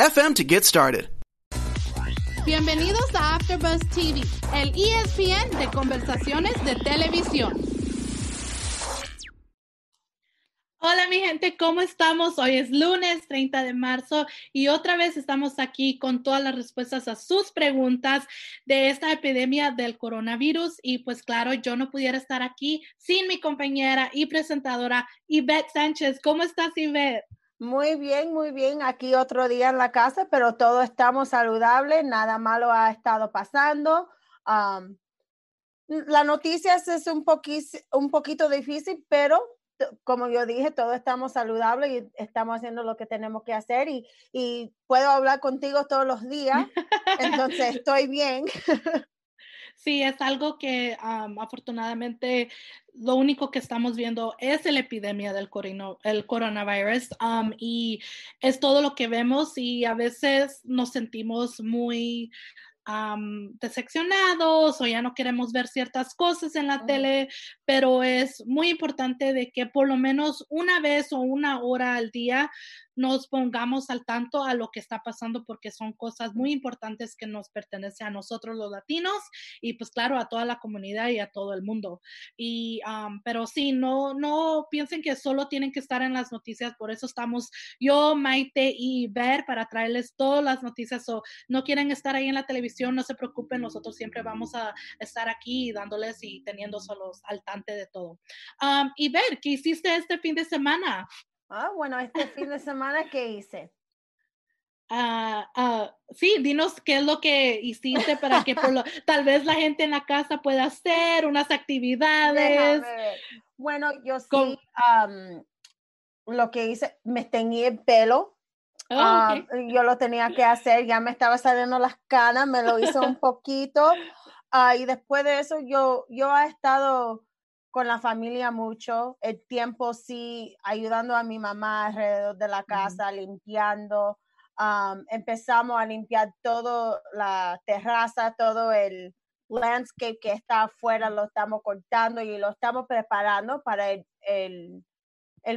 [0.00, 1.10] FM to get started.
[2.46, 4.22] Bienvenidos a AfterBuzz TV,
[4.54, 7.52] el ESPN de conversaciones de televisión.
[10.78, 12.38] Hola mi gente, ¿cómo estamos?
[12.38, 17.06] Hoy es lunes 30 de marzo y otra vez estamos aquí con todas las respuestas
[17.06, 18.26] a sus preguntas
[18.64, 23.38] de esta epidemia del coronavirus y pues claro, yo no pudiera estar aquí sin mi
[23.38, 26.20] compañera y presentadora Yvette Sánchez.
[26.22, 27.26] ¿Cómo estás Yvette?
[27.60, 28.82] Muy bien, muy bien.
[28.82, 34.08] Aquí otro día en la casa, pero todos estamos saludables, nada malo ha estado pasando.
[35.86, 37.22] la noticia es un,
[37.92, 39.42] un poquito difícil, pero
[40.04, 44.06] como yo dije, todos estamos saludables y estamos haciendo lo que tenemos que hacer y,
[44.32, 46.66] y puedo hablar contigo todos los días,
[47.20, 48.46] entonces estoy bien.
[49.82, 52.50] Sí, es algo que afortunadamente
[52.92, 55.48] lo único que estamos viendo es la epidemia del
[56.04, 57.08] el coronavirus
[57.56, 58.00] y
[58.40, 62.30] es todo lo que vemos y a veces nos sentimos muy
[63.60, 67.28] decepcionados o ya no queremos ver ciertas cosas en la tele,
[67.64, 72.10] pero es muy importante de que por lo menos una vez o una hora al
[72.10, 72.50] día
[72.96, 77.26] nos pongamos al tanto a lo que está pasando porque son cosas muy importantes que
[77.26, 79.16] nos pertenecen a nosotros los latinos
[79.60, 82.02] y pues claro a toda la comunidad y a todo el mundo.
[82.36, 82.80] Y
[83.24, 87.06] pero sí, no no piensen que solo tienen que estar en las noticias, por eso
[87.06, 92.28] estamos yo, Maite y Ver para traerles todas las noticias o no quieren estar ahí
[92.28, 96.80] en la televisión, no se preocupen, nosotros siempre vamos a estar aquí dándoles y teniendo
[96.80, 98.18] solos al tanto de todo.
[98.96, 101.08] y Ver, ¿qué hiciste este fin de semana?
[101.48, 103.72] Ah, bueno, este fin de semana, ¿qué hice?
[104.92, 109.44] Ah, ah, sí, dinos qué es lo que hiciste para que por lo, tal vez
[109.44, 112.82] la gente en la casa pueda hacer unas actividades.
[113.56, 114.58] Bueno, yo sí,
[116.26, 118.36] lo que hice, me teñí el pelo.
[118.90, 119.34] Oh,
[119.68, 123.16] yo lo tenía que hacer, ya me estaba saliendo las canas, me lo hice un
[123.16, 123.92] poquito.
[124.76, 127.24] y después de eso, yo, yo he estado
[127.70, 133.12] con la familia mucho, el tiempo sí, ayudando a mi mamá alrededor de la casa,
[133.12, 134.18] limpiando.
[135.08, 139.14] empezamos a limpiar todo la terraza, todo el
[139.48, 144.84] landscape que está afuera, lo estamos cortando y lo estamos preparando para el, el,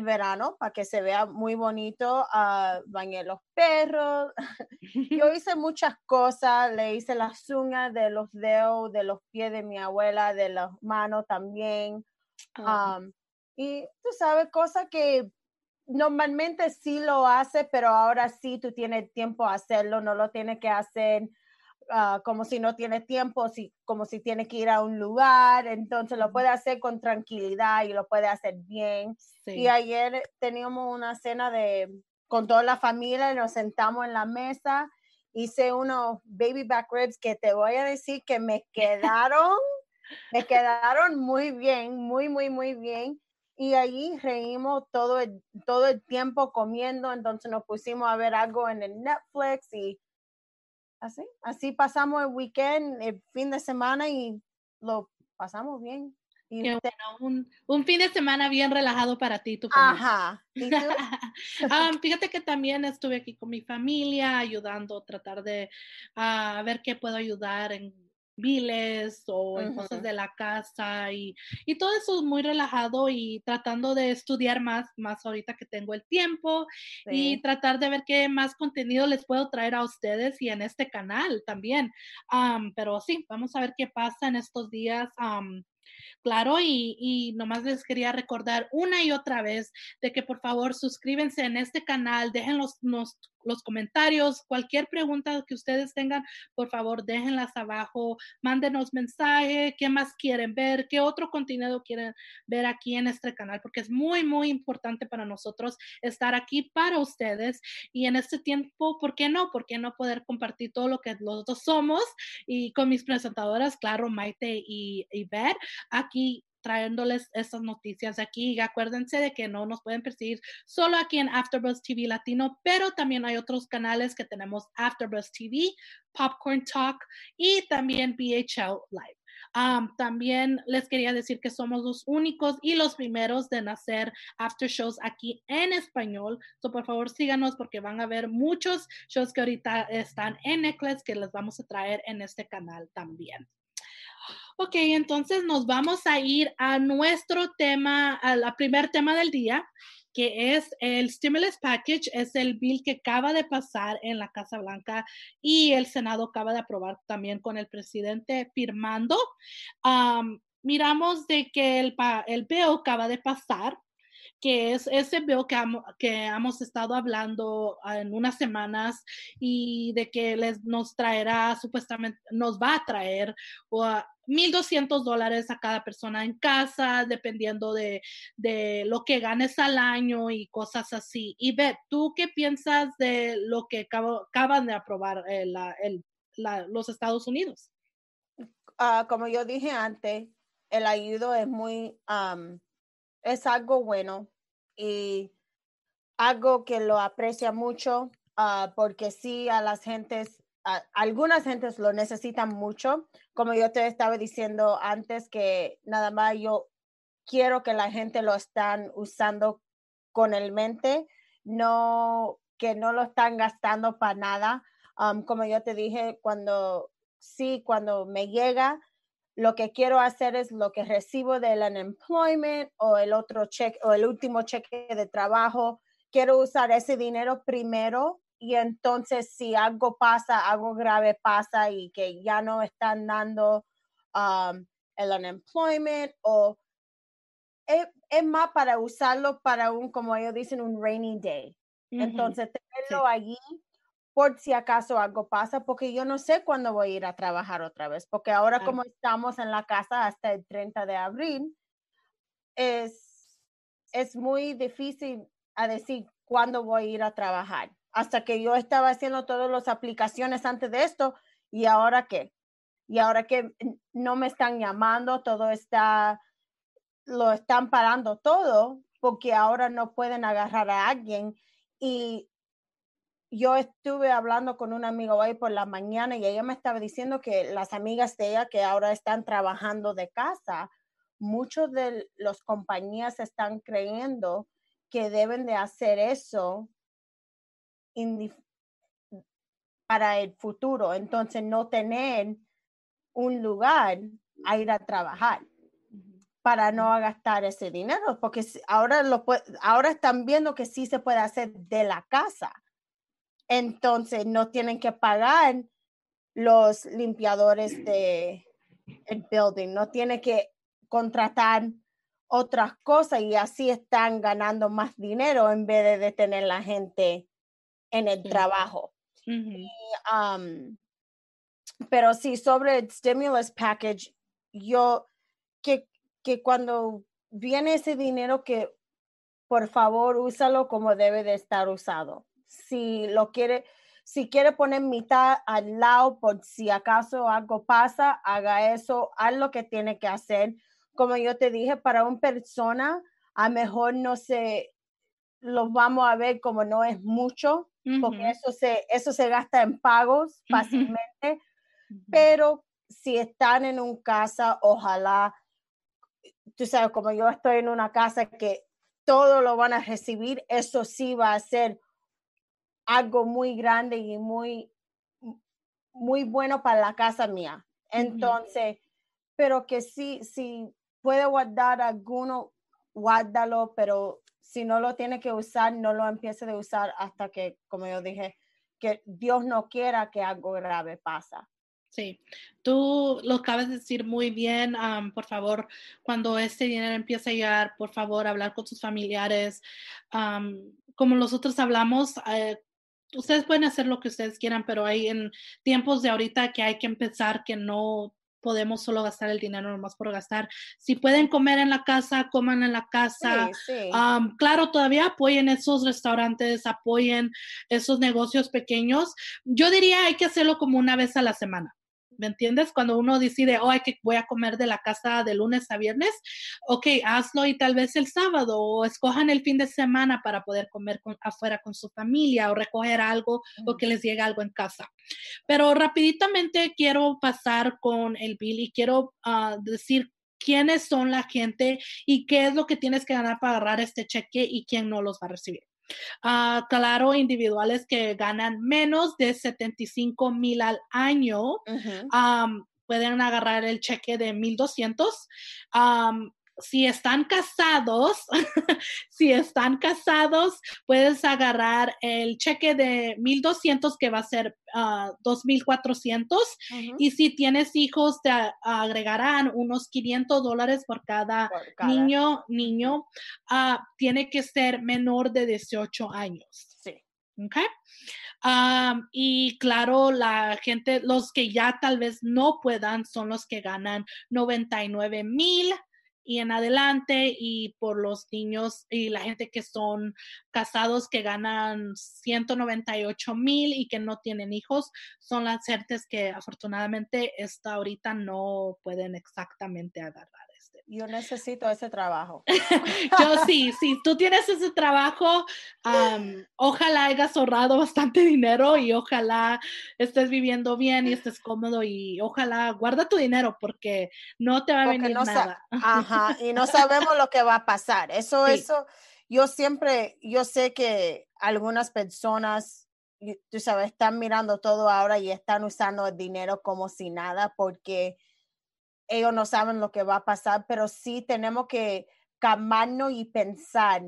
[0.01, 2.25] verano, para que se vea muy bonito.
[2.33, 4.31] Uh, bañé los perros.
[5.11, 9.63] Yo hice muchas cosas, le hice las uñas de los dedos, de los pies de
[9.63, 12.05] mi abuela, de las manos también.
[13.55, 15.29] y tú sabes, cosas que
[15.85, 20.59] normalmente sí lo hace, pero ahora sí tú tienes tiempo a hacerlo, no lo tienes
[20.59, 21.29] que hacer
[21.89, 25.67] ah, como si no tienes tiempo, si, como si tienes que ir a un lugar,
[25.67, 29.17] entonces lo puede hacer con tranquilidad y lo puede hacer bien.
[29.45, 31.89] Y ayer teníamos una cena de
[32.27, 34.89] con toda la familia y nos sentamos en la mesa
[35.33, 39.57] hice unos baby back ribs que te voy a decir que me quedaron,
[40.31, 43.19] me quedaron muy bien, muy, muy, muy bien.
[43.55, 48.67] Y allí reímos todo el, todo el tiempo comiendo, entonces nos pusimos a ver algo
[48.69, 49.99] en el Netflix y
[51.03, 54.41] así, así pasamos el weekend, el fin de semana y
[54.81, 56.15] lo pasamos bien.
[56.49, 56.69] Y
[57.19, 60.05] un, un, fin de semana bien relajado para ti, tu familia.
[60.05, 60.45] Ajá.
[62.01, 65.69] fíjate que también estuve aquí con mi familia ayudando, tratar de
[66.15, 67.91] uh, ver qué puedo ayudar en
[68.35, 71.35] biles o en cosas de la casa y,
[71.65, 75.93] y, todo eso es muy relajado y tratando de estudiar más, más ahorita que tengo
[75.93, 76.65] el tiempo
[77.05, 80.89] y tratar de ver qué más contenido les puedo traer a ustedes y en este
[80.89, 81.91] canal también.
[82.75, 85.09] pero sí, vamos a ver qué pasa en estos días.
[86.23, 90.73] Claro, y, y, nomás les quería recordar una y otra vez de que por favor
[90.73, 93.17] suscríbense en este canal, dejen los, los
[93.63, 96.23] comentarios, cualquier pregunta que ustedes tengan,
[96.55, 102.13] por favor, déjenlas abajo, mándenos mensaje, qué más quieren ver, qué otro contenido quieren
[102.47, 106.99] ver aquí en este canal, porque es muy, muy importante para nosotros estar aquí para
[106.99, 107.61] ustedes
[107.91, 109.51] y en este tiempo, ¿por qué no?
[109.51, 112.03] ¿Por qué no poder compartir todo lo que los dos somos
[112.47, 115.27] y con mis presentadoras, claro, Maite y, y
[115.89, 118.53] aquí trayéndoles estas noticias aquí.
[118.53, 122.91] Y acuérdense de que no nos pueden perseguir solo aquí en AfterBuzz TV Latino, pero
[122.91, 125.69] también hay otros canales que tenemos AfterBuzz TV,
[126.13, 126.97] Popcorn Talk
[127.37, 129.23] y también BHL Live
[129.97, 134.97] también les quería decir que somos los únicos y los primeros de hacer after shows
[135.01, 136.39] aquí en español.
[136.61, 141.03] So, por favor, síganos porque van a ver muchos shows que ahorita están en Necklace
[141.05, 143.47] que les vamos a traer en este canal también.
[144.55, 149.65] Ok, entonces nos vamos a ir a nuestro tema, al primer tema del día,
[150.13, 154.59] que es el stimulus package, es el bill que acaba de pasar en la Casa
[154.59, 155.05] Blanca
[155.41, 159.17] y el Senado acaba de aprobar también con el presidente firmando.
[160.61, 161.95] miramos de que el,
[162.27, 163.77] el bill acaba de pasar
[164.43, 165.55] que es ese bill que,
[165.97, 169.01] que hemos estado hablando en unas semanas
[169.39, 173.33] y de que les, nos traerá, supuestamente, nos va a traer
[173.71, 178.01] 1.200 dólares a cada persona en casa, dependiendo de,
[178.35, 181.37] de, lo que ganes al año y cosas así.
[181.39, 185.45] Y ve, ¿tú qué piensas de lo que acaban de aprobar eh,
[186.67, 187.71] los Estados Unidos?
[188.77, 190.27] Ah, como yo dije antes,
[190.69, 191.97] el ayudo es muy,
[193.21, 194.27] es algo bueno
[194.75, 195.31] y
[196.17, 200.43] algo que lo aprecia mucho ah, porque sí a las gentes
[200.93, 206.69] algunas gentes lo necesitan mucho, como yo te estaba diciendo antes, que nada más yo
[207.25, 209.61] quiero que la gente lo están usando
[210.11, 211.07] con el mente,
[211.43, 214.63] no que no lo están gastando para nada.
[215.25, 218.79] como yo te dije, cuando sí, cuando me llega,
[219.35, 223.93] lo que quiero hacer es lo que recibo del unemployment o el otro cheque o
[223.93, 225.81] el último cheque de trabajo.
[226.11, 232.21] Quiero usar ese dinero primero y entonces si algo pasa, algo grave pasa y que
[232.23, 233.65] ya no están dando
[234.13, 234.65] um,
[234.95, 236.57] el unemployment o
[237.65, 237.87] es,
[238.23, 241.55] más para usarlo para un, como ellos dicen, un rainy day.
[241.89, 243.37] Entonces, tenerlo allí
[244.13, 247.61] por si acaso algo pasa, porque yo no sé cuándo voy a ir a trabajar
[247.61, 251.57] otra vez, porque ahora como estamos en la casa hasta el 30 de abril,
[252.55, 253.39] es,
[253.91, 258.89] es muy difícil a decir cuándo voy a ir a trabajar hasta que yo estaba
[258.89, 261.15] haciendo todas las aplicaciones antes de esto
[261.51, 262.33] y ahora qué.
[262.87, 263.51] Y ahora que
[263.93, 266.19] no me están llamando, todo está,
[267.05, 271.35] lo están parando todo porque ahora no pueden agarrar a alguien.
[271.79, 272.29] Y
[273.35, 277.19] yo estuve hablando con un amigo hoy por la mañana y ella me estaba diciendo
[277.19, 280.69] que las amigas de ella que ahora están trabajando de casa,
[281.19, 284.47] muchos de las compañías están creyendo
[284.89, 286.69] que deben de hacer eso
[289.87, 290.93] para el futuro.
[290.93, 292.37] Entonces, no tener
[293.13, 293.99] un lugar
[294.45, 295.41] a ir a trabajar
[296.43, 299.23] para no gastar ese dinero, porque ahora, lo,
[299.61, 302.62] ahora están viendo que sí se puede hacer de la casa.
[303.47, 305.63] Entonces, no tienen que pagar
[306.33, 308.45] los limpiadores de
[309.05, 310.51] el building, no tienen que
[310.89, 311.69] contratar
[312.27, 317.27] otras cosas y así están ganando más dinero en vez de detener la gente
[317.91, 318.93] en el trabajo.
[321.89, 324.15] pero sí, sobre el stimulus package,
[324.51, 325.09] yo,
[325.61, 325.87] que,
[326.23, 328.69] que cuando viene ese dinero que
[329.47, 332.25] por favor úsalo como debe de estar usado.
[332.53, 333.65] Si lo quiere,
[334.03, 339.51] si quiere poner mitad al lado por si acaso algo pasa, haga eso, haz lo
[339.51, 340.55] que tiene que hacer.
[340.95, 343.01] Como yo te dije, para una persona,
[343.33, 344.71] a mejor no se,
[345.39, 349.77] los vamos a ver como no es mucho, porque eso se, eso se gasta en
[349.77, 351.41] pagos fácilmente,
[352.09, 355.35] pero si están en un casa, ojalá,
[356.55, 358.63] tú sabes, como yo estoy en una casa que
[359.05, 361.79] todo lo van a recibir, eso sí va a ser
[362.85, 364.71] algo muy grande y muy,
[365.93, 367.65] muy bueno para la casa mía.
[367.91, 368.77] Entonces,
[369.35, 372.53] pero que sí, si puede guardar alguno,
[372.93, 377.57] guárdalo, pero si no lo tiene que usar, no lo empiece a usar hasta que,
[377.67, 378.37] como yo dije,
[378.79, 381.49] que Dios no quiera que algo grave pasa.
[381.89, 382.19] Sí,
[382.63, 384.75] tú lo acabas de decir muy bien.
[385.13, 385.67] por favor,
[386.01, 389.61] cuando este dinero empiece a llegar, por favor, hablar con sus familiares.
[390.95, 392.61] como nosotros hablamos, eh,
[393.15, 395.31] ustedes pueden hacer lo que ustedes quieran, pero hay en
[395.63, 399.95] tiempos de ahorita que hay que empezar que no podemos solo gastar el dinero nomás
[399.95, 400.49] por gastar.
[400.77, 403.49] Si pueden comer en la casa, coman en la casa.
[404.37, 407.31] claro, todavía apoyen esos restaurantes, apoyen
[407.69, 409.15] esos negocios pequeños.
[409.45, 411.73] Yo diría hay que hacerlo como una vez a la semana.
[412.17, 412.71] ¿Me entiendes?
[412.71, 416.11] Cuando uno decide, oh, que voy a comer de la casa de lunes a viernes,
[416.67, 420.69] ok, hazlo y tal vez el sábado o escojan el fin de semana para poder
[420.69, 424.89] comer afuera con su familia o recoger algo o que les llegue algo en casa.
[425.47, 431.79] Pero rapiditamente quiero pasar con el bill y quiero ah, decir quiénes son la gente
[432.05, 435.01] y qué es lo que tienes que ganar para agarrar este cheque y quién no
[435.01, 435.63] los va a recibir.
[436.23, 441.55] Uh, claro, individuales que ganan menos de 75 mil al año
[442.85, 445.27] pueden agarrar el cheque de 1200.
[445.73, 448.17] Um, si están casados,
[449.09, 454.55] si están casados, puedes agarrar el cheque de 1200 que va a ser
[455.23, 458.31] 2400 ah, y si tienes hijos te
[458.61, 461.49] agregarán unos 500 dólares por cada,
[461.85, 463.05] niño, niño,
[463.49, 466.77] ah, tiene que ser menor de 18 años.
[466.81, 466.95] Sí.
[467.35, 467.65] Okay.
[469.11, 474.05] y claro, la gente, los que ya tal vez no puedan, son los que ganan
[474.29, 475.73] 99 mil
[476.23, 480.13] y en adelante y por los niños y la gente que son
[480.51, 487.33] casados que ganan 198 mil y que no tienen hijos son las certes que afortunadamente
[487.41, 490.42] esta ahorita no pueden exactamente agarrar.
[490.85, 492.43] Yo necesito ese trabajo.
[493.19, 495.45] Yo sí, si tú tienes ese trabajo,
[496.57, 499.61] ojalá hayas ahorrado bastante dinero y ojalá
[499.97, 504.83] estés viviendo bien y estés cómodo y ojalá guarda tu dinero porque no te va
[504.83, 505.63] a venir nada.
[505.71, 508.11] Ajá, y no sabemos lo que va a pasar.
[508.11, 508.85] Eso, eso,
[509.29, 512.89] yo siempre, yo sé que algunas personas,
[513.49, 518.17] tú sabes, están mirando todo ahora y están usando el dinero como si nada porque
[519.13, 522.07] ellos no saben lo que va a pasar, pero sí tenemos que
[522.39, 524.03] calmarnos y pensar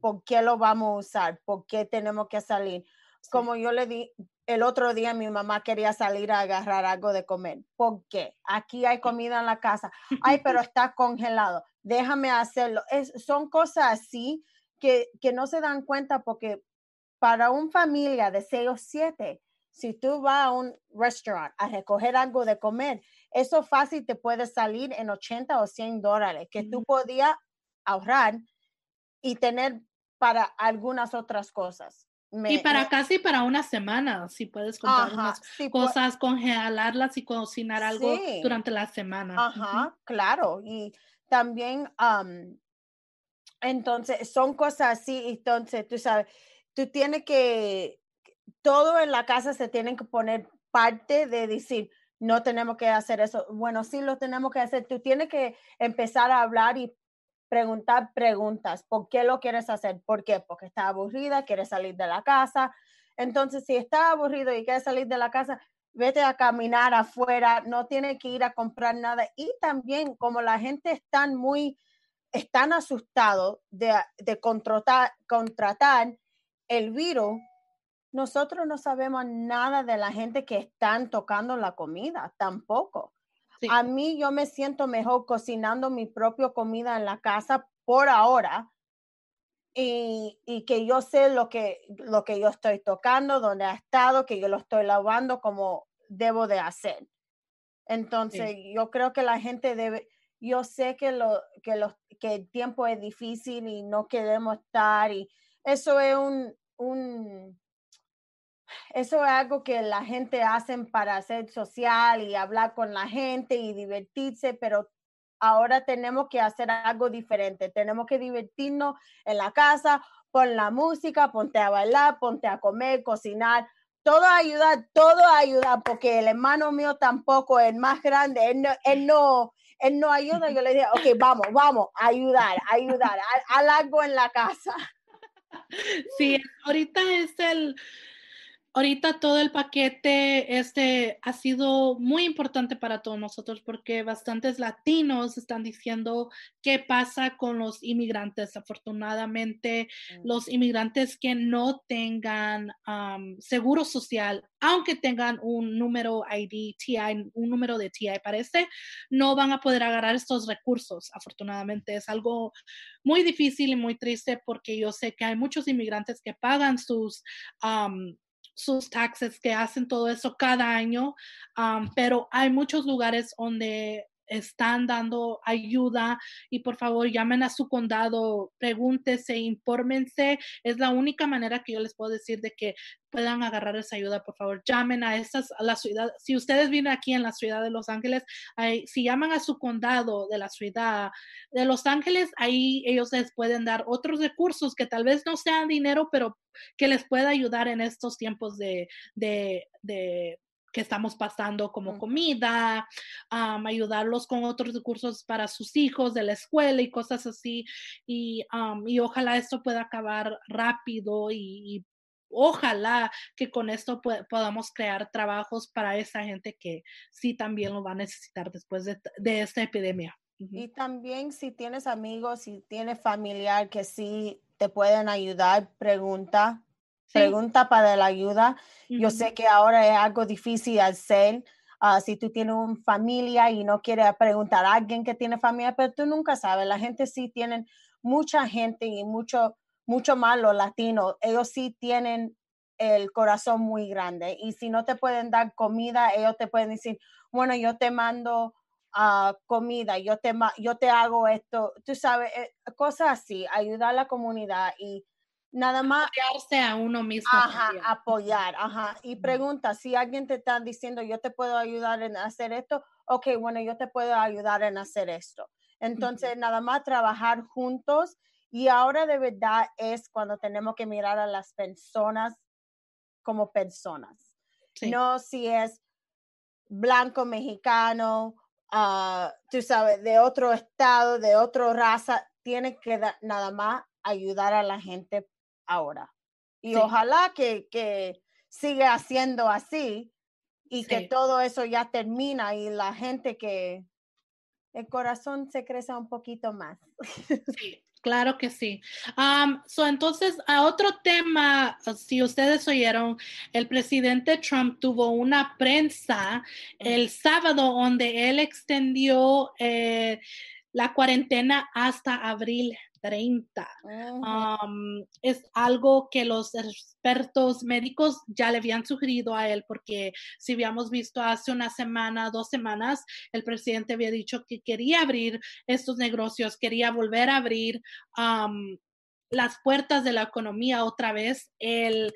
[0.00, 2.84] por qué lo vamos a usar, por qué tenemos que salir.
[3.30, 4.12] Como yo le di,
[4.46, 7.60] el otro día mi mamá quería salir a agarrar algo de comer.
[7.76, 8.36] ¿Por qué?
[8.44, 9.92] Aquí hay comida en la casa.
[10.22, 11.64] Ay, pero está congelado.
[11.84, 12.82] Déjame hacerlo.
[12.90, 14.44] Es, son cosas así
[14.80, 16.64] que, que no se dan cuenta porque
[17.20, 19.40] para una familia de seis o siete,
[19.70, 23.02] si tú vas a un restaurant a recoger algo de comer,
[23.34, 27.34] eso fácil te puede salir en 80 o 100 dólares que tú podías
[27.84, 28.38] ahorrar
[29.22, 29.80] y tener
[30.18, 32.06] para algunas otras cosas.
[32.30, 38.18] y para casi para una semana, si puedes comprar unas cosas, congelarlas y cocinar algo
[38.42, 39.34] durante la semana.
[39.36, 40.62] Ajá, claro.
[40.64, 40.92] Y
[41.28, 41.90] también,
[43.60, 46.26] entonces, son cosas así, entonces, tú sabes,
[46.74, 48.00] tú tienes que,
[48.62, 51.90] todo en la casa se tiene que poner parte de decir,
[52.22, 53.46] no tenemos que hacer eso.
[53.50, 54.86] Bueno, sí lo tenemos que hacer.
[54.86, 56.94] Tú tienes que empezar a hablar y
[57.48, 58.84] preguntar preguntas.
[58.84, 60.00] ¿Por qué lo quieres hacer?
[60.06, 60.38] ¿Por qué?
[60.38, 62.72] Porque está aburrida, quiere salir de la casa.
[63.16, 65.60] Entonces, si está aburrido y quiere salir de la casa,
[65.94, 69.28] vete a caminar afuera, no tiene que ir a comprar nada.
[69.34, 71.76] Y también, como la gente está muy,
[72.30, 76.16] están asustados de, de contratar, contratar
[76.68, 77.40] el virus,
[78.12, 83.14] nosotros no sabemos nada de la gente que están tocando la comida, tampoco.
[83.70, 88.70] A mí yo me siento mejor cocinando mi propia comida en la casa por ahora
[89.74, 94.40] y, que yo sé lo que, lo que yo estoy tocando, dónde ha estado, que
[94.40, 97.08] yo lo estoy lavando como debo de hacer.
[97.86, 100.08] Entonces, yo creo que la gente debe,
[100.40, 105.12] yo sé que, lo, que, los, que el tiempo es difícil y no queremos estar
[105.12, 105.28] y
[105.64, 107.61] eso es un, un
[108.94, 113.56] eso es algo que la gente hace para ser social y hablar con la gente
[113.56, 114.90] y divertirse, pero
[115.42, 117.68] ahora tenemos que hacer algo diferente.
[117.68, 123.02] Tenemos que divertirnos en la casa, pon la música, ponte a bailar, ponte a comer,
[123.02, 123.68] cocinar.
[124.04, 129.06] Todo ayuda, todo ayuda, porque el hermano mío tampoco es más grande, él no, él
[129.06, 130.50] no, él no ayuda.
[130.50, 134.74] Yo le dije, ok, vamos, vamos, ayudar, ayudar, haz algo en la casa.
[136.18, 137.76] Sí, ahorita es el,
[138.74, 145.36] ahorita todo el paquete este ha sido muy importante para todos nosotros porque bastantes latinos
[145.36, 146.30] están diciendo
[146.62, 148.56] qué pasa con los inmigrantes.
[148.56, 150.26] Afortunadamente, mm.
[150.26, 152.72] los inmigrantes que no tengan
[153.40, 156.96] seguro social, aunque tengan un número ID, TI,
[157.34, 158.68] un número de TI parece,
[159.10, 161.10] no van a poder agarrar estos recursos.
[161.14, 162.52] Afortunadamente, es algo
[163.04, 167.22] muy difícil y muy triste porque yo sé que hay muchos inmigrantes que pagan sus
[168.54, 171.14] sus taxes, que hacen todo eso cada año,
[171.94, 176.18] pero hay muchos lugares donde están dando ayuda
[176.50, 180.38] y por favor llamen a su condado, pregúntese, infórmense.
[180.62, 182.74] Es la única manera que yo les puedo decir de que
[183.10, 186.10] puedan agarrar esa ayuda, por favor, llamen a estas, a la ciudad.
[186.18, 188.24] Si ustedes viven aquí en la ciudad de Los Ángeles,
[188.86, 191.10] si llaman a su condado de la ciudad
[191.50, 195.68] de Los Ángeles, ahí ellos les pueden dar otros recursos que tal vez no sean
[195.68, 196.38] dinero, pero
[196.78, 200.38] que les pueda ayudar en estos tiempos de, de, de
[200.72, 202.88] que estamos pasando como comida,
[203.30, 207.64] ayudarlos con otros recursos para sus hijos de la escuela y cosas así.
[208.06, 208.44] Y,
[208.86, 211.84] y ojalá esto pueda acabar rápido y,
[212.32, 217.92] ojalá que con esto podamos crear trabajos para esa gente que sí también lo va
[217.92, 220.16] a necesitar después de, esta epidemia.
[220.38, 226.64] Y también si tienes amigos, si tienes familiar que sí te pueden ayudar, pregunta,
[227.12, 228.56] pregunta para la ayuda.
[228.88, 231.44] Yo sé que ahora es algo difícil hacer.
[231.80, 235.74] Uh, si tú tienes una familia y no quieres preguntar a alguien que tiene familia,
[235.74, 236.66] pero tú nunca sabes.
[236.66, 237.66] La gente sí tiene
[238.02, 241.16] mucha gente y mucho, mucho más los latinos.
[241.20, 242.36] Ellos sí tienen
[242.78, 246.98] el corazón muy grande y si no te pueden dar comida, ellos te pueden decir,
[247.30, 248.54] bueno, yo te mando
[248.96, 253.92] uh, comida, yo te, yo te hago esto, tú sabes, eh, cosas así, ayudar a
[253.94, 255.04] la comunidad y
[255.52, 257.30] nada más apoyarse a uno mismo.
[257.32, 258.96] Ajá, apoyar, ajá.
[259.02, 263.28] Y pregunta, si alguien te está diciendo, yo te puedo ayudar en hacer esto, ok,
[263.38, 265.48] bueno, yo te puedo ayudar en hacer esto.
[265.78, 268.16] Entonces, nada más trabajar juntos
[268.50, 272.34] y ahora de verdad es cuando tenemos que mirar a las personas
[273.22, 274.36] como personas.
[274.82, 275.82] No si es
[276.68, 278.34] blanco, mexicano,
[278.72, 284.62] uh, tú sabes, de otro estado, de otra raza, tiene que nada más ayudar a
[284.62, 285.28] la gente
[285.72, 286.12] ahora.
[286.60, 290.12] Y ojalá que, que siga siendo así
[290.68, 293.84] y que todo eso ya termina y la gente que
[294.72, 296.78] el corazón se crece un poquito más.
[297.58, 298.80] Sí, claro que sí.
[299.66, 303.18] so entonces, a otro tema, si ustedes oyeron,
[303.52, 306.42] el presidente Trump tuvo una prensa
[306.78, 310.20] el sábado donde él extendió eh,
[310.72, 313.68] la cuarentena hasta abril 30.
[315.22, 320.90] es algo que los expertos médicos ya le habían sugerido a él porque si habíamos
[320.90, 326.56] visto hace una semana, dos semanas, el presidente había dicho que quería abrir estos negocios,
[326.56, 327.82] quería volver a abrir
[329.30, 332.12] las puertas de la economía otra vez el,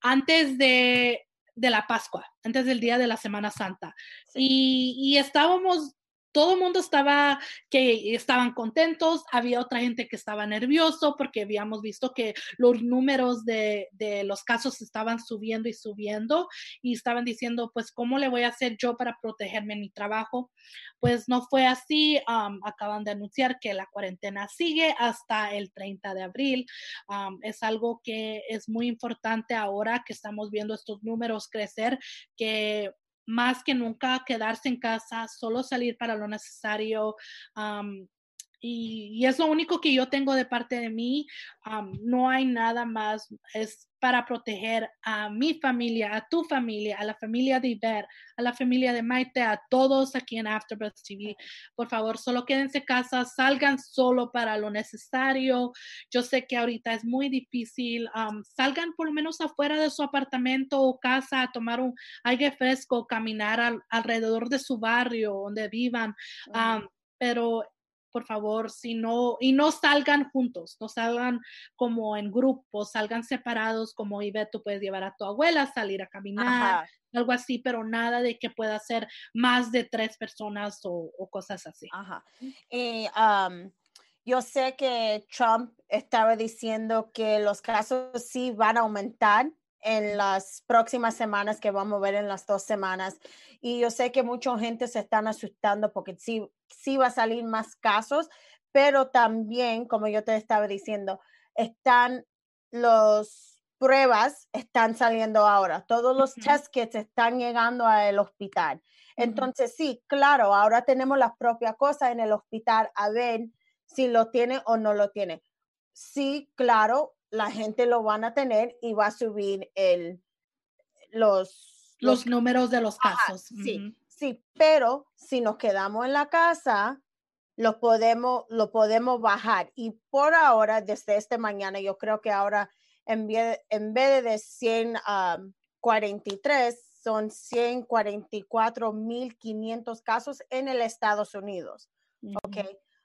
[0.00, 1.20] antes de
[1.60, 3.94] de la Pascua, antes del día de la Semana Santa.
[4.34, 5.94] Y, y, estábamos
[6.32, 11.82] todo el mundo estaba, que estaban contentos, había otra gente que estaba nervioso porque habíamos
[11.82, 13.88] visto que los números de,
[14.24, 16.48] los casos estaban subiendo y subiendo
[16.82, 20.50] y estaban diciendo, pues, ¿cómo le voy a hacer yo para protegerme en mi trabajo?
[21.00, 22.20] Pues no fue así,
[22.64, 26.66] acaban de anunciar que la cuarentena sigue hasta el 30 de abril.
[27.42, 31.98] es algo que es muy importante ahora que estamos viendo estos números crecer,
[32.36, 32.92] que
[33.26, 37.16] más que nunca quedarse en casa, solo salir para lo necesario.
[38.60, 41.26] Y, es lo único que yo tengo de parte de mí.
[42.02, 43.28] no hay nada más.
[43.54, 48.42] Es para proteger a mi familia, a tu familia, a la familia de Iber, a
[48.42, 51.36] la familia de Maite, a todos aquí en Afterbirth TV.
[51.74, 55.72] Por favor, solo quédense casa, salgan solo para lo necesario.
[56.10, 58.08] Yo sé que ahorita es muy difícil.
[58.56, 61.94] salgan por lo menos afuera de su apartamento o casa a tomar un
[62.24, 66.14] aire fresco, caminar alrededor de su barrio donde vivan.
[67.18, 67.62] pero
[68.10, 71.40] por favor, si no, y no salgan juntos, no salgan
[71.76, 76.08] como en grupos, salgan separados, como Ivette, tú puedes llevar a tu abuela, salir a
[76.08, 81.66] caminar, algo así, pero nada de que pueda ser más de tres personas o, cosas
[81.66, 81.88] así.
[81.92, 82.24] Ajá.
[82.70, 83.06] Y,
[84.24, 90.62] yo sé que Trump estaba diciendo que los casos sí van a aumentar en las
[90.66, 93.18] próximas semanas que vamos a ver en las dos semanas.
[93.60, 97.44] Y yo sé que mucha gente se están asustando porque sí, sí va a salir
[97.44, 98.28] más casos,
[98.72, 101.20] pero también, como yo te estaba diciendo,
[101.54, 102.24] están
[102.70, 108.82] los pruebas están saliendo ahora, todos los test kits están llegando al hospital.
[109.16, 113.48] Entonces, sí, claro, ahora tenemos las propias cosas en el hospital a ver
[113.86, 115.42] si lo tiene o no lo tiene.
[115.92, 120.22] Sí, claro, la gente lo van a tener y va a subir el,
[121.10, 123.42] los, los, números de los casos.
[123.42, 127.02] Sí, sí, pero si nos quedamos en la casa,
[127.56, 129.72] lo podemos, lo podemos bajar.
[129.74, 132.70] Y por ahora, desde este mañana, yo creo que ahora
[133.06, 141.88] en vez, en vez de 143, son 144.500 casos en el Estados Unidos.
[142.44, 142.58] Ok.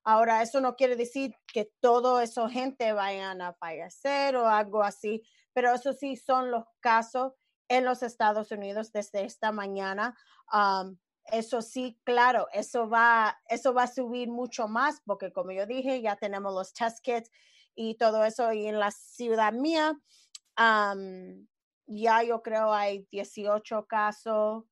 [0.04, 5.24] Ahora, eso no quiere decir que todo eso gente vayan a fallecer o algo así,
[5.54, 7.32] pero eso sí son los casos
[7.68, 10.16] en los Estados Unidos desde esta mañana.
[11.32, 16.02] Eso sí, claro, eso va, eso va a subir mucho más porque como yo dije,
[16.02, 17.32] ya tenemos los test kits
[17.76, 20.00] y todo eso y en la ciudad mía,
[21.88, 24.64] ya yo creo hay 18 casos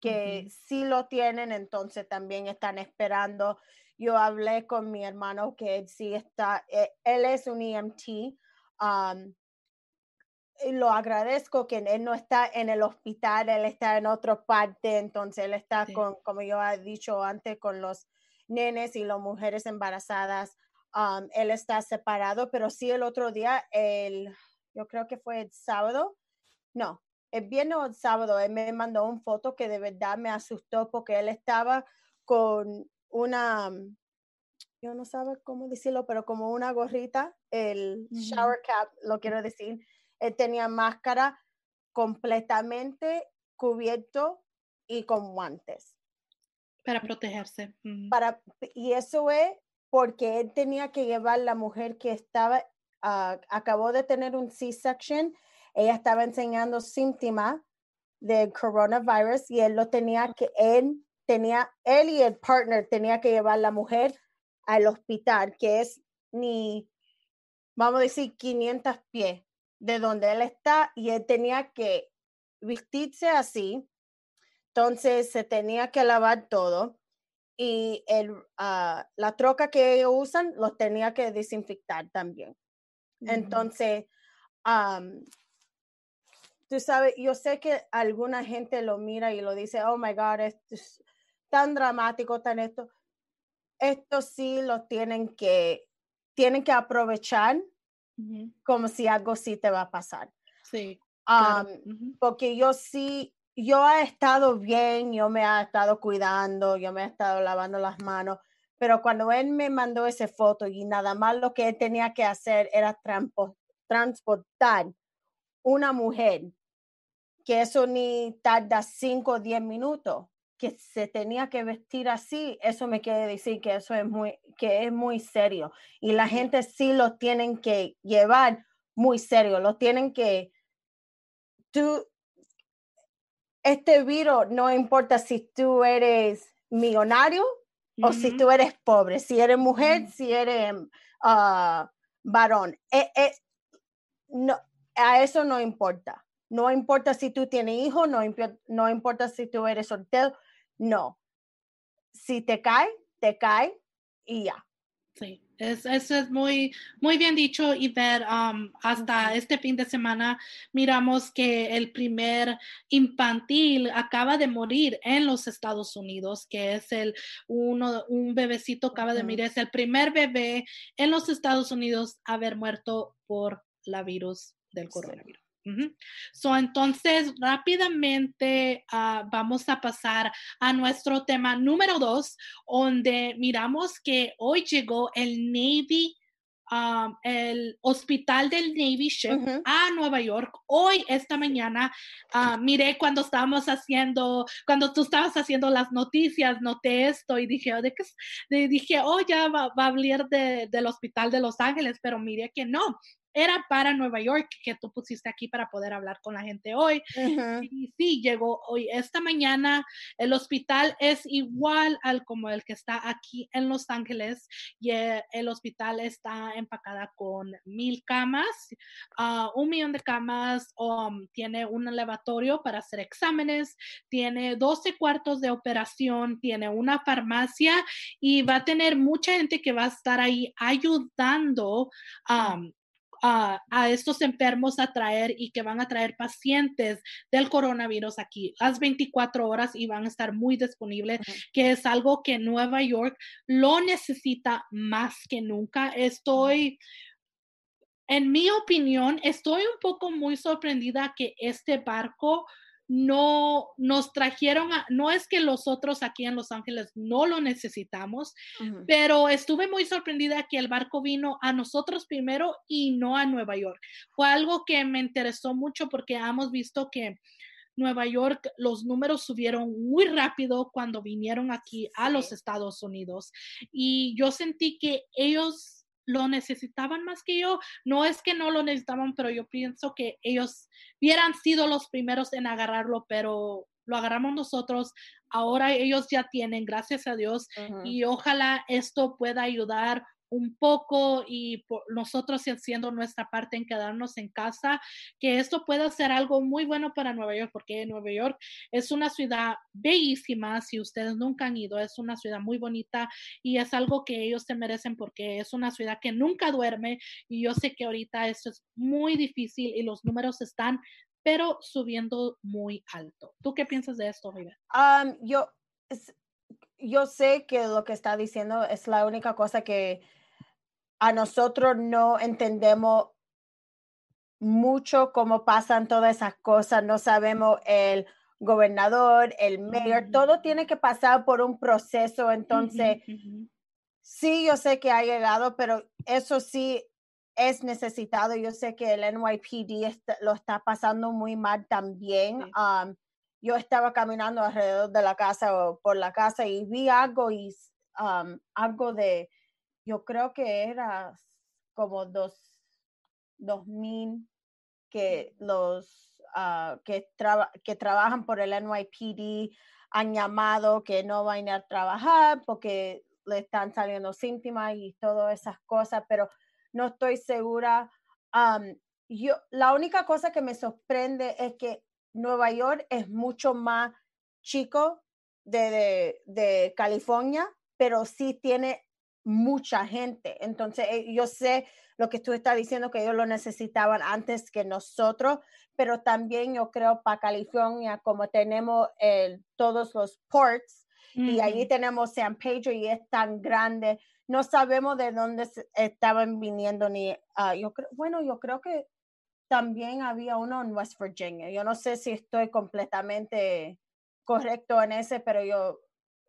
[0.00, 3.58] que sí lo tienen, entonces también están esperando.
[3.98, 8.36] Yo hablé con mi hermano que sí está, eh, él es un EMT.
[10.72, 15.44] Lo agradezco que él no está en el hospital, él está en otra parte, entonces
[15.44, 18.06] él está con, como yo he dicho antes, con los
[18.48, 20.56] nenes y las mujeres embarazadas.
[21.34, 24.34] él está separado, pero sí el otro día, el,
[24.74, 26.16] yo creo que fue el sábado,
[26.74, 30.30] no, el viernes o el sábado, él me mandó una foto que de verdad me
[30.30, 31.84] asustó porque él estaba
[32.24, 33.70] con una,
[34.80, 39.84] yo no sabe cómo decirlo, pero como una gorrita, el shower cap, lo quiero decir,
[40.20, 41.38] él tenía máscara
[41.92, 44.42] completamente cubierto
[44.86, 45.96] y con guantes.
[46.84, 47.74] Para protegerse.
[48.10, 48.42] Para,
[48.74, 49.50] y eso es
[49.90, 52.64] porque él tenía que llevar la mujer que estaba
[53.08, 55.32] Ah, acabó de tener un C-section,
[55.74, 57.60] ella estaba enseñando síntomas
[58.18, 63.30] del coronavirus y él lo tenía que, él tenía, él y el partner tenía que
[63.30, 64.18] llevar a la mujer
[64.66, 66.02] al hospital, que es
[66.32, 66.90] ni,
[67.76, 69.44] vamos a decir, 500 pies
[69.78, 72.10] de donde él está y él tenía que
[72.60, 73.88] vestirse así,
[74.68, 76.98] entonces se tenía que lavar todo
[77.56, 82.56] y el, ah, la troca que ellos usan los tenía que desinfectar también.
[83.20, 84.04] Entonces,
[86.68, 90.40] tú sabes, yo sé que alguna gente lo mira y lo dice, oh my God,
[90.40, 91.02] esto es
[91.48, 92.88] tan dramático, tan esto.
[93.78, 95.88] Esto sí lo tienen que,
[96.34, 97.62] tienen que aprovechar
[98.62, 100.30] como si algo sí te va a pasar.
[100.62, 101.00] Sí.
[102.18, 107.06] Porque yo sí, yo he estado bien, yo me he estado cuidando, yo me he
[107.06, 108.38] estado lavando las manos,
[108.78, 112.24] pero cuando él me mandó esa foto y nada más lo que él tenía que
[112.24, 113.00] hacer era
[113.88, 114.92] transportar
[115.62, 116.52] una mujer,
[117.44, 120.26] que eso ni tarda 5 o 10 minutos,
[120.58, 124.84] que se tenía que vestir así, eso me quiere decir que eso es muy, que
[124.84, 125.72] es muy serio.
[126.00, 128.64] Y la gente sí lo tienen que llevar
[128.94, 130.52] muy serio, lo tienen que,
[131.70, 132.06] tú,
[133.62, 137.44] este virus, no importa si tú eres millonario
[138.02, 141.86] o si tú eres pobre, si eres mujer, si eres uh,
[142.22, 142.78] varón.
[142.90, 143.32] Eh, eh,
[144.28, 144.58] no,
[144.94, 146.24] a eso no importa.
[146.48, 148.20] No importa si tú tienes hijos, no,
[148.68, 150.32] no importa si tú eres soltero,
[150.78, 151.18] no.
[152.12, 152.88] Si te cae,
[153.20, 153.78] te cae
[154.24, 154.66] y ya.
[155.14, 160.38] Sí, eso es muy, muy bien dicho y ver um, hasta este fin de semana
[160.72, 162.58] miramos que el primer
[162.90, 167.14] infantil acaba de morir en los Estados Unidos, que es el
[167.46, 170.66] uno, un bebecito acaba de morir, es el primer bebé
[170.98, 175.45] en los Estados Unidos a haber muerto por la virus del coronavirus.
[176.32, 184.34] So, entonces, rápidamente ah, vamos a pasar a nuestro tema número dos, donde miramos que
[184.38, 186.16] hoy llegó el Navy
[186.70, 190.52] um, el hospital del Navy Ship a Nueva York.
[190.66, 191.92] Hoy, esta mañana,
[192.34, 197.74] uh, miré cuando estábamos haciendo, cuando tú estabas haciendo las noticias, noté esto y dije,
[197.74, 198.68] oh, ¿de qué?
[198.68, 202.64] dije, oh, ya va, a hablar de, del hospital de Los Ángeles, pero miré que
[202.64, 202.98] no
[203.36, 207.02] era para Nueva York que tú pusiste aquí para poder hablar con la gente hoy.
[207.70, 209.84] Y sí, llegó hoy, esta mañana.
[210.16, 214.48] El hospital es igual al como el que está aquí en Los Ángeles
[214.80, 218.68] y eh, el, hospital está empacada con mil camas,
[219.18, 223.76] ah, un millón de camas, um, tiene un elevatorio para hacer exámenes,
[224.08, 227.74] tiene 12 cuartos de operación, tiene una farmacia
[228.18, 231.90] y va a tener mucha gente que va a estar ahí ayudando
[232.30, 232.72] um,
[233.22, 238.78] a, estos enfermos a traer y que van a traer pacientes del coronavirus aquí las
[238.78, 241.20] 24 horas y van a estar muy disponibles,
[241.52, 245.88] que es algo que Nueva York lo necesita más que nunca.
[245.88, 246.78] Estoy
[248.08, 252.46] en mi opinión, estoy un poco muy sorprendida que este barco
[252.88, 258.34] no nos trajeron, no es que los otros aquí en Los Ángeles no lo necesitamos,
[258.86, 263.56] pero estuve muy sorprendida que el barco vino a nosotros primero y no a Nueva
[263.56, 263.80] York.
[264.10, 267.16] Fue algo que me interesó mucho porque hemos visto que
[267.76, 273.32] Nueva York, los números subieron muy rápido cuando vinieron aquí a los Estados Unidos.
[273.70, 277.60] Y yo sentí que ellos lo necesitaban más que yo.
[277.84, 280.68] No es que no lo necesitaban, pero yo pienso que ellos
[281.00, 284.92] hubieran sido los primeros en agarrarlo, pero lo agarramos nosotros.
[285.30, 287.48] Ahora ellos ya tienen, gracias a Dios,
[287.84, 294.28] y ojalá esto pueda ayudar un poco y nosotros haciendo nuestra parte en quedarnos en
[294.28, 294.80] casa,
[295.20, 298.38] que esto pueda ser algo muy bueno para Nueva York, porque Nueva York
[298.72, 303.08] es una ciudad bellísima, si ustedes nunca han ido, es una ciudad muy bonita
[303.42, 307.42] y es algo que ellos se merecen porque es una ciudad que nunca duerme y
[307.44, 310.80] yo sé que ahorita esto es muy difícil y los números están
[311.22, 313.34] pero subiendo muy alto.
[313.42, 314.56] ¿Tú qué piensas de esto, River?
[315.22, 315.50] yo,
[316.78, 320.02] yo sé que lo que está diciendo es la única cosa que
[320.98, 323.08] a nosotros no entendemos
[324.38, 328.06] mucho cómo pasan todas esas cosas, no sabemos el
[328.38, 333.02] gobernador, el mayor, todo tiene que pasar por un proceso, entonces,
[334.02, 336.84] sí, yo sé que ha llegado, pero eso sí
[337.34, 342.50] es necesitado, yo sé que el NYPD lo está pasando muy mal también.
[343.42, 347.54] yo estaba caminando alrededor de la casa o por la casa y vi algo y
[348.54, 349.30] algo de
[349.86, 351.16] yo creo que era
[351.72, 352.60] como dos,
[353.38, 354.28] dos mil
[354.90, 357.08] que los ah, que,
[357.62, 359.54] que trabajan por el NYPD
[359.90, 365.58] han llamado que no van a trabajar porque le están saliendo síntomas y todas esas
[365.60, 366.28] cosas, pero
[366.72, 367.90] no estoy segura.
[369.08, 373.92] yo, la única cosa que me sorprende es que Nueva York es mucho más
[374.42, 375.02] chico
[375.44, 378.85] de, de California, pero sí tiene
[379.26, 380.42] mucha gente.
[380.44, 381.66] Entonces, eh, yo sé
[381.98, 385.40] lo que tú estás diciendo, que ellos lo necesitaban antes que nosotros,
[385.74, 388.88] pero también yo creo para California, como tenemos
[389.56, 395.12] todos los ports y allí tenemos San Pedro y es tan grande, no sabemos de
[395.12, 398.86] dónde estaban viniendo ni, ah, yo creo, bueno, yo creo que
[399.48, 401.50] también había uno en West Virginia.
[401.50, 403.78] Yo no sé si estoy completamente
[404.24, 405.80] correcto en ese, pero yo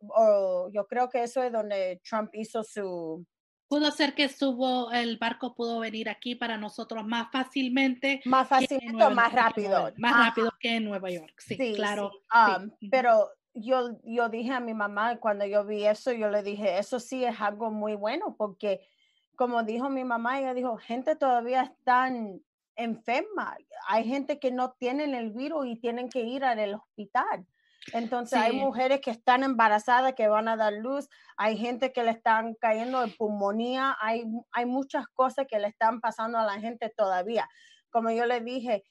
[0.01, 3.25] o yo creo que eso es donde Trump hizo su...
[3.67, 8.21] Pudo ser que estuvo, el barco pudo venir aquí para nosotros más fácilmente.
[8.23, 9.91] Más fácilmente o más rápido.
[9.97, 12.11] Más rápido que en Nueva York, sí, claro.
[12.33, 16.77] Um, pero yo, yo dije a mi mamá cuando yo vi eso, yo le dije,
[16.77, 18.87] eso sí es algo muy bueno porque
[19.35, 22.41] como dijo mi mamá, ella dijo, gente todavía están
[22.75, 23.57] enferma.
[23.87, 27.45] Hay gente que no tienen el virus y tienen que ir al hospital.
[27.93, 32.11] Entonces hay mujeres que están embarazadas que van a dar luz, hay gente que le
[32.11, 36.93] están cayendo de pulmonía, hay, hay muchas cosas que le están pasando a la gente
[36.95, 37.47] todavía.
[37.89, 38.83] Como yo le dije,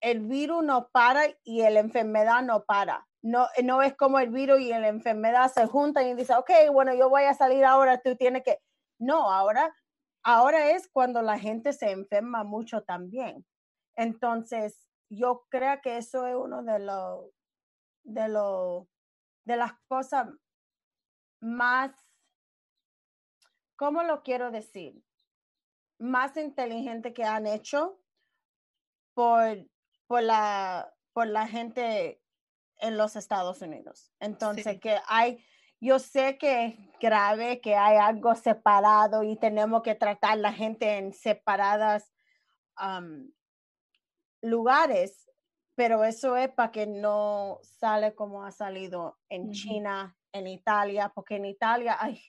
[0.00, 3.06] el virus no para y la enfermedad no para.
[3.22, 6.92] No, no es como el virus y la enfermedad se juntan y dicen, ok, bueno,
[6.94, 8.58] yo voy a salir ahora, tú tienes que...
[8.98, 9.72] No, ahora,
[10.24, 13.46] ahora es cuando la gente se enferma mucho también.
[13.94, 17.30] Entonces, yo creo que eso es uno de los
[18.04, 18.88] de, lo,
[19.44, 20.28] de las cosas
[21.40, 21.92] más,
[23.76, 25.02] ¿cómo lo quiero decir?
[25.98, 28.00] Más inteligente que han hecho
[29.14, 29.66] por,
[30.06, 32.22] por, la, por la gente
[32.78, 34.12] en los Estados Unidos.
[34.18, 35.44] Entonces, que hay,
[35.80, 40.98] yo sé que es grave, que hay algo separado y tenemos que tratar la gente
[40.98, 42.12] en separadas
[44.40, 45.30] lugares,
[45.82, 51.34] pero eso es para que no sale como ha salido en China, en Italia, porque
[51.34, 52.22] en Italia, ay,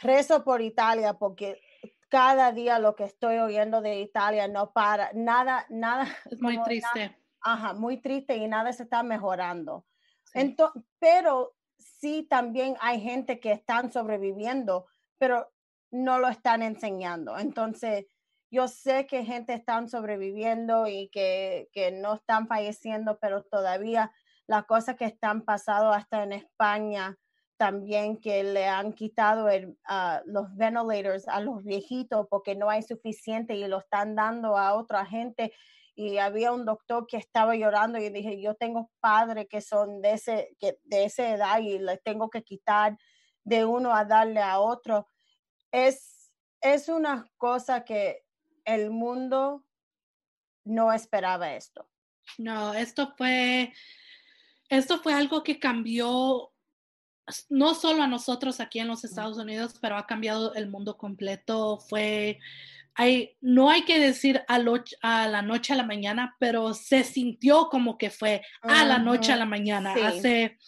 [0.00, 1.60] rezo por Italia, porque
[2.08, 6.06] cada día lo que estoy oyendo de Italia no para, nada, nada.
[6.30, 7.18] Es muy triste.
[7.40, 9.84] ajá, muy triste y nada se está mejorando.
[10.34, 14.86] Entonces, pero sí también hay gente que están sobreviviendo,
[15.18, 15.52] pero
[15.90, 17.36] no lo están enseñando.
[17.36, 18.06] Entonces,
[18.54, 21.68] yo sé que gente están sobreviviendo y que,
[22.00, 24.12] no están falleciendo, pero todavía
[24.46, 27.18] las cosas que están pasando hasta en España
[27.56, 29.48] también que le han quitado
[29.86, 34.74] ah, los ventilators a los viejitos porque no hay suficiente y lo están dando a
[34.74, 35.52] otra gente.
[35.96, 40.12] Y había un doctor que estaba llorando y dije, yo tengo padres que son de,
[40.12, 42.98] ese, que, de esa edad y les tengo que quitar
[43.44, 45.08] de uno a darle a otro.
[45.70, 48.23] Es, es una cosa que
[48.64, 49.64] el mundo
[50.64, 51.88] no esperaba esto.
[52.38, 53.72] No, esto fue,
[54.68, 56.50] esto fue algo que cambió
[57.48, 61.78] no solo a nosotros aquí en los Estados Unidos, pero ha cambiado el mundo completo.
[61.78, 62.38] Fue
[62.94, 64.60] hay, no hay que decir a,
[65.02, 69.32] a, la noche a la mañana, pero se sintió como que fue a la noche
[69.32, 69.94] a la mañana.
[70.04, 70.58] Hace,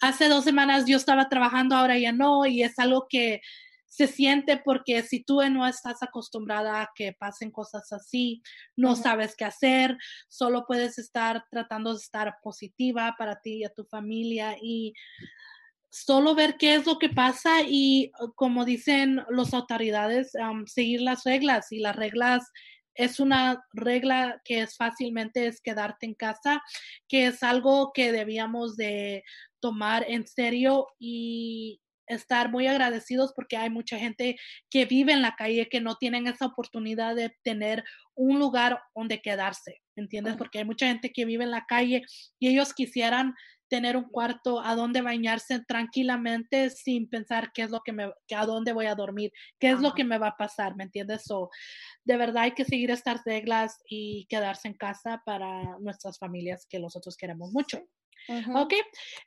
[0.00, 3.42] hace dos semanas yo estaba trabajando, ahora ya no, y es algo que
[3.96, 8.42] se siente porque si tú no estás acostumbrada a que pasen cosas así,
[8.76, 9.96] no sabes qué hacer,
[10.28, 14.92] solo puedes estar tratando de estar positiva para ti y a tu familia y
[15.88, 20.32] solo ver qué es lo que pasa y como dicen las autoridades,
[20.66, 21.72] seguir las reglas.
[21.72, 22.52] Y las reglas
[22.92, 26.62] es una regla que es fácilmente es quedarte en casa,
[27.08, 29.24] que es algo que debíamos de
[29.58, 34.36] tomar en serio y estar muy agradecidos porque hay mucha gente
[34.70, 39.20] que vive en la calle que no tienen esa oportunidad de tener un lugar donde
[39.20, 40.36] quedarse, ¿entiendes?
[40.36, 42.02] Porque hay mucha gente que vive en la calle
[42.38, 43.34] y ellos quisieran
[43.68, 48.46] tener un cuarto a donde bañarse tranquilamente sin pensar qué es lo que me, a
[48.46, 51.24] dónde voy a dormir, qué es lo que me va a pasar, ¿me entiendes?
[51.24, 51.50] So,
[52.04, 56.78] de verdad hay que seguir estas reglas y quedarse en casa para nuestras familias que
[56.78, 57.82] nosotros queremos mucho.
[58.54, 58.74] Ok,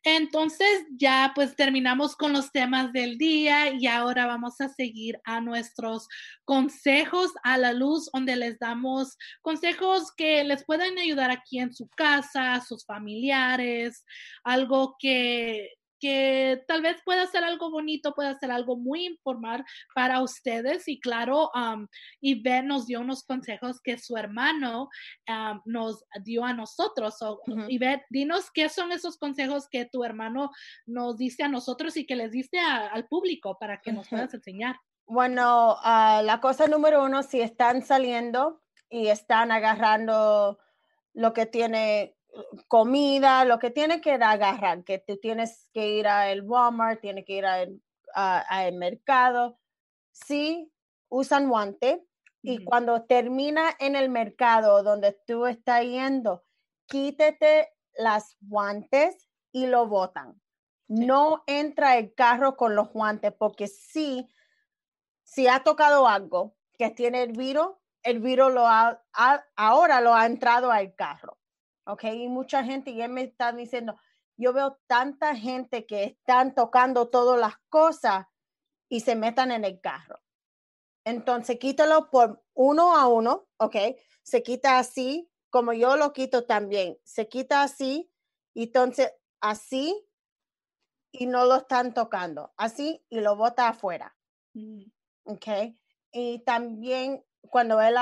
[0.03, 5.39] entonces ya pues terminamos con los temas del día y ahora vamos a seguir a
[5.39, 6.07] nuestros
[6.43, 11.87] consejos a la luz, donde les damos consejos que les pueden ayudar aquí en su
[11.89, 14.05] casa, a sus familiares,
[14.43, 20.21] algo que que tal vez pueda ser algo bonito, pueda ser algo muy informal para
[20.21, 20.87] ustedes.
[20.87, 21.87] Y claro, um,
[22.21, 24.89] Ivette nos dio unos consejos que su hermano
[25.65, 27.17] nos dio a nosotros.
[27.17, 27.41] So,
[28.09, 30.51] dinos qué son esos consejos que tu hermano
[30.85, 34.75] nos dice a nosotros y que les dice al público para que nos puedas enseñar.
[35.05, 40.59] Bueno, ah, la cosa número uno, si están saliendo y están agarrando
[41.13, 42.15] lo que tiene
[42.67, 47.33] comida, lo que tiene que agarrar, que tú tienes que ir al Walmart, tienes que
[47.33, 49.59] ir al mercado.
[50.11, 50.71] Sí,
[51.09, 52.05] usan guante
[52.41, 56.43] y cuando termina en el mercado donde tú estás yendo,
[56.85, 60.39] quítate las guantes y lo botan.
[60.87, 64.27] No entra el carro con los guantes porque si,
[65.23, 67.69] si ha tocado algo que tiene el virus,
[68.03, 68.65] el virus lo
[69.55, 71.38] ahora lo ha entrado al carro.
[71.89, 72.03] ¿Ok?
[72.05, 73.97] Y mucha gente, y él me está diciendo,
[74.37, 78.27] yo veo tanta gente que están tocando todas las cosas
[78.87, 80.19] y se metan en el carro.
[81.05, 83.75] Entonces, quítalo por uno a uno, ¿ok?
[84.23, 86.97] Se quita así, como yo lo quito también.
[87.03, 88.11] Se quita así,
[88.53, 90.07] y entonces así,
[91.11, 92.53] y no lo están tocando.
[92.55, 94.15] Así, y lo bota afuera.
[94.53, 94.83] Mm.
[95.23, 95.47] ¿Ok?
[96.11, 97.95] Y también cuando él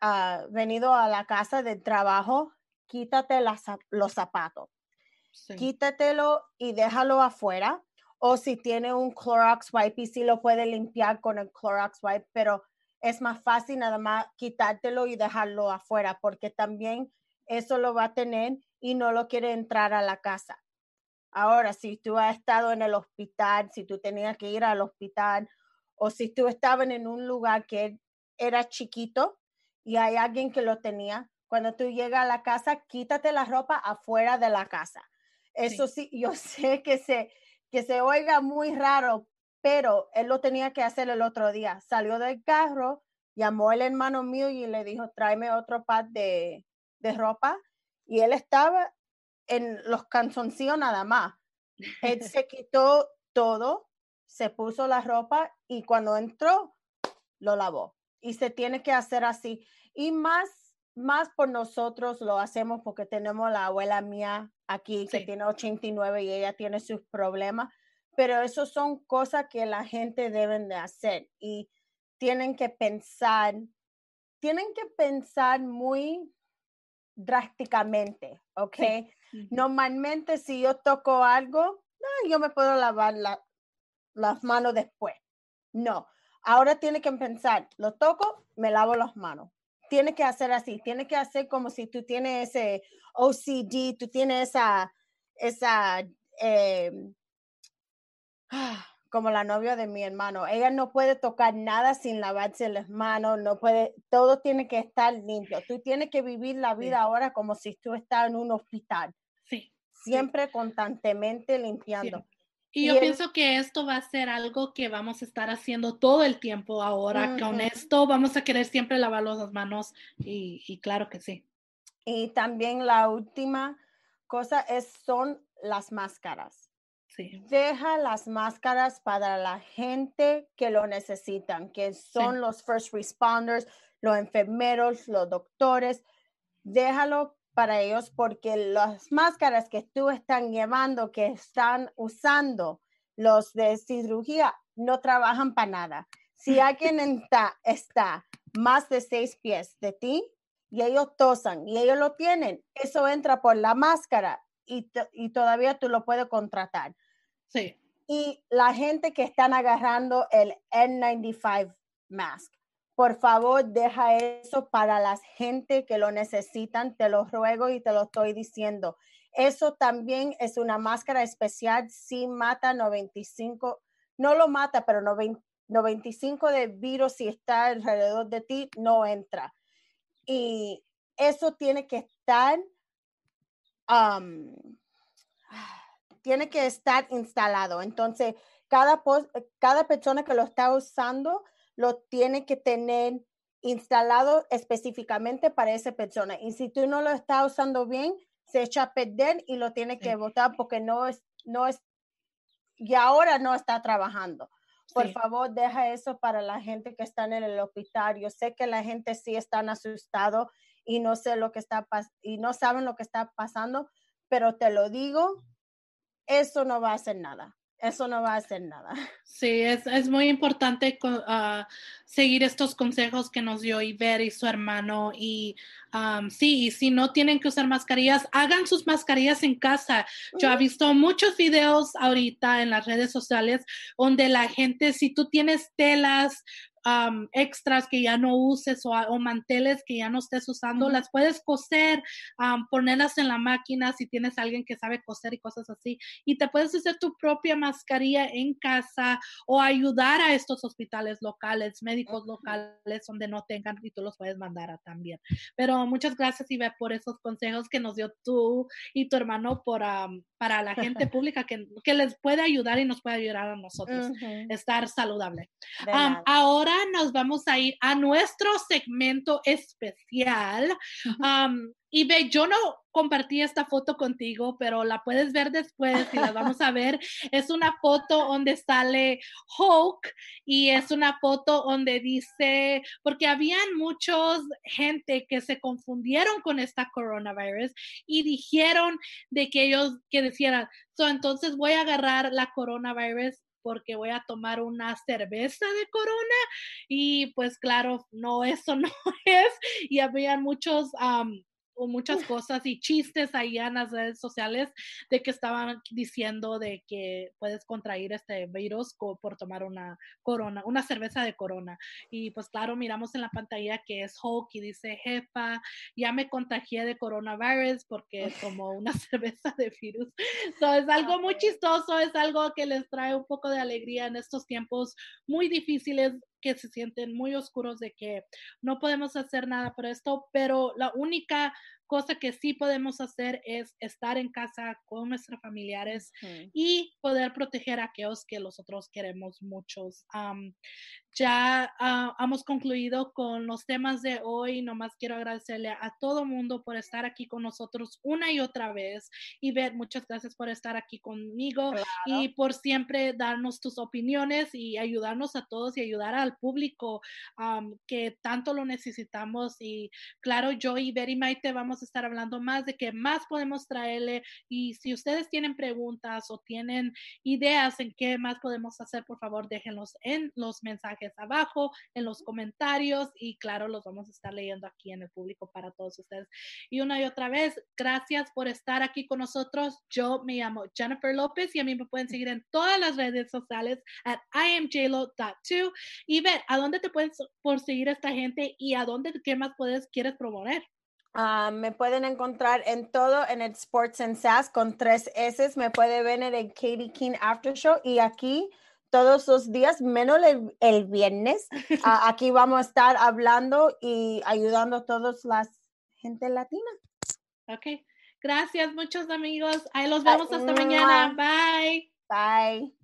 [0.00, 2.52] ha venido a la casa de trabajo,
[2.86, 3.40] quítate
[3.90, 4.68] los zapatos.
[5.56, 7.82] Quítatelo y déjalo afuera.
[8.18, 12.26] O si tiene un Clorox wipe y si lo puede limpiar con el Clorox wipe,
[12.32, 12.64] pero
[13.00, 17.12] es más fácil nada más quitártelo y dejarlo afuera porque también
[17.46, 20.62] eso lo va a tener y no lo quiere entrar a la casa.
[21.30, 25.50] Ahora, si tú has estado en el hospital, si tú tenías que ir al hospital
[25.96, 27.98] o si tú estabas en un lugar que
[28.38, 29.38] era chiquito
[29.84, 33.76] y hay alguien que lo tenía, cuando tú llegas a la casa, quítate la ropa
[33.76, 35.08] afuera de la casa.
[35.52, 37.30] Eso sí, yo sé que se,
[37.70, 39.28] que se oiga muy raro,
[39.60, 41.80] pero él lo tenía que hacer el otro día.
[41.80, 43.04] Salió del carro,
[43.36, 46.66] llamó el hermano mío y le dijo, tráeme otro par de,
[46.98, 47.56] de ropa.
[48.04, 48.92] Y él estaba
[49.46, 51.34] en los canzoncillos nada más.
[52.02, 53.88] Él se quitó todo,
[54.26, 56.74] se puso la ropa y cuando entró,
[57.38, 57.94] lo lavó.
[58.20, 59.64] Y se tiene que hacer así.
[59.94, 60.63] Y más
[60.94, 66.32] más por nosotros lo hacemos porque tenemos la abuela mía aquí que tiene 89 y
[66.32, 67.72] ella tiene sus problemas,
[68.16, 71.68] pero eso son cosas que la gente deben de hacer y
[72.18, 73.56] tienen que pensar,
[74.40, 76.32] tienen que pensar muy
[77.16, 78.78] drásticamente, ¿ok?
[79.50, 81.84] Normalmente si yo toco algo,
[82.28, 83.14] yo me puedo lavar
[84.14, 85.14] las manos después.
[85.72, 86.06] No,
[86.42, 89.50] ahora tiene que pensar, lo toco, me lavo las manos
[89.88, 92.82] tiene que hacer así, tiene que hacer como si tú tienes ese
[93.14, 94.92] OCD, tú tienes esa,
[95.36, 96.00] esa,
[96.38, 97.14] em,
[99.10, 103.38] como la novia de mi hermano, ella no puede tocar nada sin lavarse las manos,
[103.38, 105.62] no puede, todo tiene que estar limpio.
[105.68, 109.14] Tú tienes que vivir la vida ahora como si tú estás en un hospital.
[109.44, 109.72] Sí.
[109.92, 112.24] Siempre constantemente limpiando.
[112.76, 116.24] Y, yo pienso que esto va a ser algo que vamos a estar haciendo todo
[116.24, 117.36] el tiempo ahora.
[117.38, 121.44] Con esto vamos a querer siempre lavar las manos y, claro que sí.
[122.04, 123.78] Y también la última
[124.26, 126.68] cosa es, son las máscaras.
[127.16, 133.68] Deja las máscaras para la gente que lo necesitan, que son los first responders,
[134.00, 136.02] los enfermeros, los doctores.
[136.64, 142.80] Déjalo para ellos porque las máscaras que tú están llevando, que están usando
[143.16, 146.08] los de cirugía, no trabajan para nada.
[146.34, 150.30] Si alguien está, está más de seis pies de ti
[150.68, 155.78] y ellos tosan y ellos lo tienen, eso entra por la máscara y, y todavía
[155.78, 156.94] tú lo puedes contratar.
[157.46, 157.80] Sí.
[158.06, 161.74] Y la gente que están agarrando el N95
[162.08, 162.52] mask,
[162.94, 167.92] por favor, deja eso para la gente que lo necesitan, te lo ruego y te
[167.92, 168.96] lo estoy diciendo.
[169.32, 173.82] Eso también es una máscara especial, sí mata 95,
[174.16, 175.00] no lo mata, pero
[175.66, 179.54] 95 de virus si está alrededor de ti, no entra.
[180.24, 180.84] Y
[181.16, 182.60] eso tiene que estar
[186.22, 187.82] tiene que estar instalado.
[187.82, 188.34] Entonces,
[188.68, 189.02] cada,
[189.58, 191.44] cada persona que lo está usando
[191.76, 193.24] lo tiene que tener
[193.62, 196.38] instalado específicamente para esa persona.
[196.40, 198.14] Y si tú no lo estás usando bien,
[198.44, 201.82] se echa a perder y lo tiene que votar porque no es, no es,
[202.76, 204.50] y ahora no está trabajando.
[204.92, 208.20] Por favor, deja eso para la gente que está en el hospital.
[208.20, 210.50] Yo sé que la gente sí están asustado
[210.84, 211.88] y no sé lo que está
[212.20, 213.88] y no saben lo que está pasando,
[214.28, 215.42] pero te lo digo,
[216.26, 217.56] eso no va a hacer nada.
[217.78, 218.90] Eso no va a hacer nada.
[219.34, 221.64] Sí, es, es muy importante uh,
[222.04, 225.10] seguir estos consejos que nos dio Iber y su hermano.
[225.12, 225.56] Y
[225.92, 230.06] um, sí, si no tienen que usar mascarillas, hagan sus mascarillas en casa.
[230.40, 233.66] Yo he visto muchos videos ahorita en las redes sociales
[233.98, 236.44] donde la gente, si tú tienes telas
[237.32, 242.02] extras que ya no uses o, manteles que ya no estés usando, las puedes coser,
[242.70, 245.98] ponerlas en la máquina si tienes alguien que sabe coser y cosas así.
[246.24, 251.82] Y te puedes hacer tu propia mascarilla en casa o ayudar a estos hospitales locales,
[251.82, 255.20] médicos locales donde no tengan y tú los puedes mandar a también.
[255.56, 259.82] Pero muchas gracias, Ibe, por esos consejos que nos dio tú y tu hermano por,
[260.38, 264.10] para la gente pública que, que, les puede ayudar y nos puede ayudar a nosotros
[264.48, 265.50] estar saludable.
[266.26, 270.76] ahora nos vamos a ir a nuestro segmento especial.
[271.90, 272.56] y ve, yo no
[272.90, 276.98] compartí esta foto contigo, pero la puedes ver después y la vamos a ver.
[277.32, 279.20] Es una foto donde sale
[279.58, 280.14] Hulk
[280.44, 286.90] y es una foto donde dice, porque habían muchos gente que se confundieron con esta
[286.92, 287.72] coronavirus
[288.06, 288.98] y dijeron
[289.30, 293.34] de que ellos, que decían, so, entonces voy a agarrar la coronavirus
[293.64, 296.40] porque voy a tomar una cerveza de corona
[296.86, 298.92] y pues claro, no, eso no
[299.24, 299.52] es.
[299.88, 300.90] Y había muchos
[301.74, 304.70] o muchas cosas y chistes ahí en las redes sociales
[305.10, 310.82] de que estaban diciendo de que puedes contraer este virus por tomar una corona, una
[310.82, 311.78] cerveza de corona.
[312.10, 315.62] Y pues claro, miramos en la pantalla que es Hulk y dice, jefa,
[315.96, 320.08] ya me contagié de coronavirus porque tomó una cerveza de virus.
[320.58, 324.16] So, es algo muy chistoso, es algo que les trae un poco de alegría en
[324.16, 324.94] estos tiempos
[325.26, 326.14] muy difíciles
[326.44, 328.26] que se sienten muy oscuros de que
[328.60, 331.54] no podemos hacer nada por esto, pero la única
[331.94, 336.10] cosa que sí podemos hacer es estar en casa con nuestros familiares
[336.52, 340.04] y poder proteger a aquellos que nosotros queremos muchos
[341.14, 344.62] ya ah, hemos concluido con los temas de hoy.
[344.62, 349.08] Nomás quiero agradecerle a todo mundo por estar aquí con nosotros una y otra vez.
[349.40, 351.72] Y ver, muchas gracias por estar aquí conmigo
[352.06, 357.00] y por siempre darnos tus opiniones y ayudarnos a todos y ayudar al público
[357.86, 359.56] que tanto lo necesitamos.
[359.60, 359.90] Y
[360.20, 364.22] claro, yo y Betty Maite vamos estar hablando más de qué más podemos traerle.
[364.48, 369.48] Y si ustedes tienen preguntas o tienen ideas en qué más podemos hacer, por favor,
[369.48, 374.66] déjenlos en los mensajes abajo, en los comentarios y claro, los vamos a estar leyendo
[374.66, 376.28] aquí en el público para todos ustedes.
[376.70, 379.78] Y una y otra vez, gracias por estar aquí con nosotros.
[379.90, 383.30] Yo me llamo Jennifer López y a mí me pueden seguir en todas las redes
[383.30, 385.72] sociales at imjlo.2
[386.06, 387.10] y ver a dónde te pueden
[387.42, 390.62] por seguir esta gente y a dónde, qué más puedes, quieres promover.
[391.14, 395.52] Ah, me pueden encontrar en todo en el Sports and Sass con tres S.
[395.56, 398.50] Me puede ver en el Katie King After Show y aquí
[398.90, 400.18] todos los días, menos
[400.60, 401.48] el, viernes.
[401.84, 405.48] aquí vamos a estar hablando y ayudando a todos las
[405.96, 406.70] gente latina.
[407.46, 407.82] Ok,
[408.20, 409.68] gracias muchos amigos.
[409.72, 411.14] Ahí los vemos hasta mañana.
[411.16, 411.92] Bye.
[412.08, 412.83] Bye.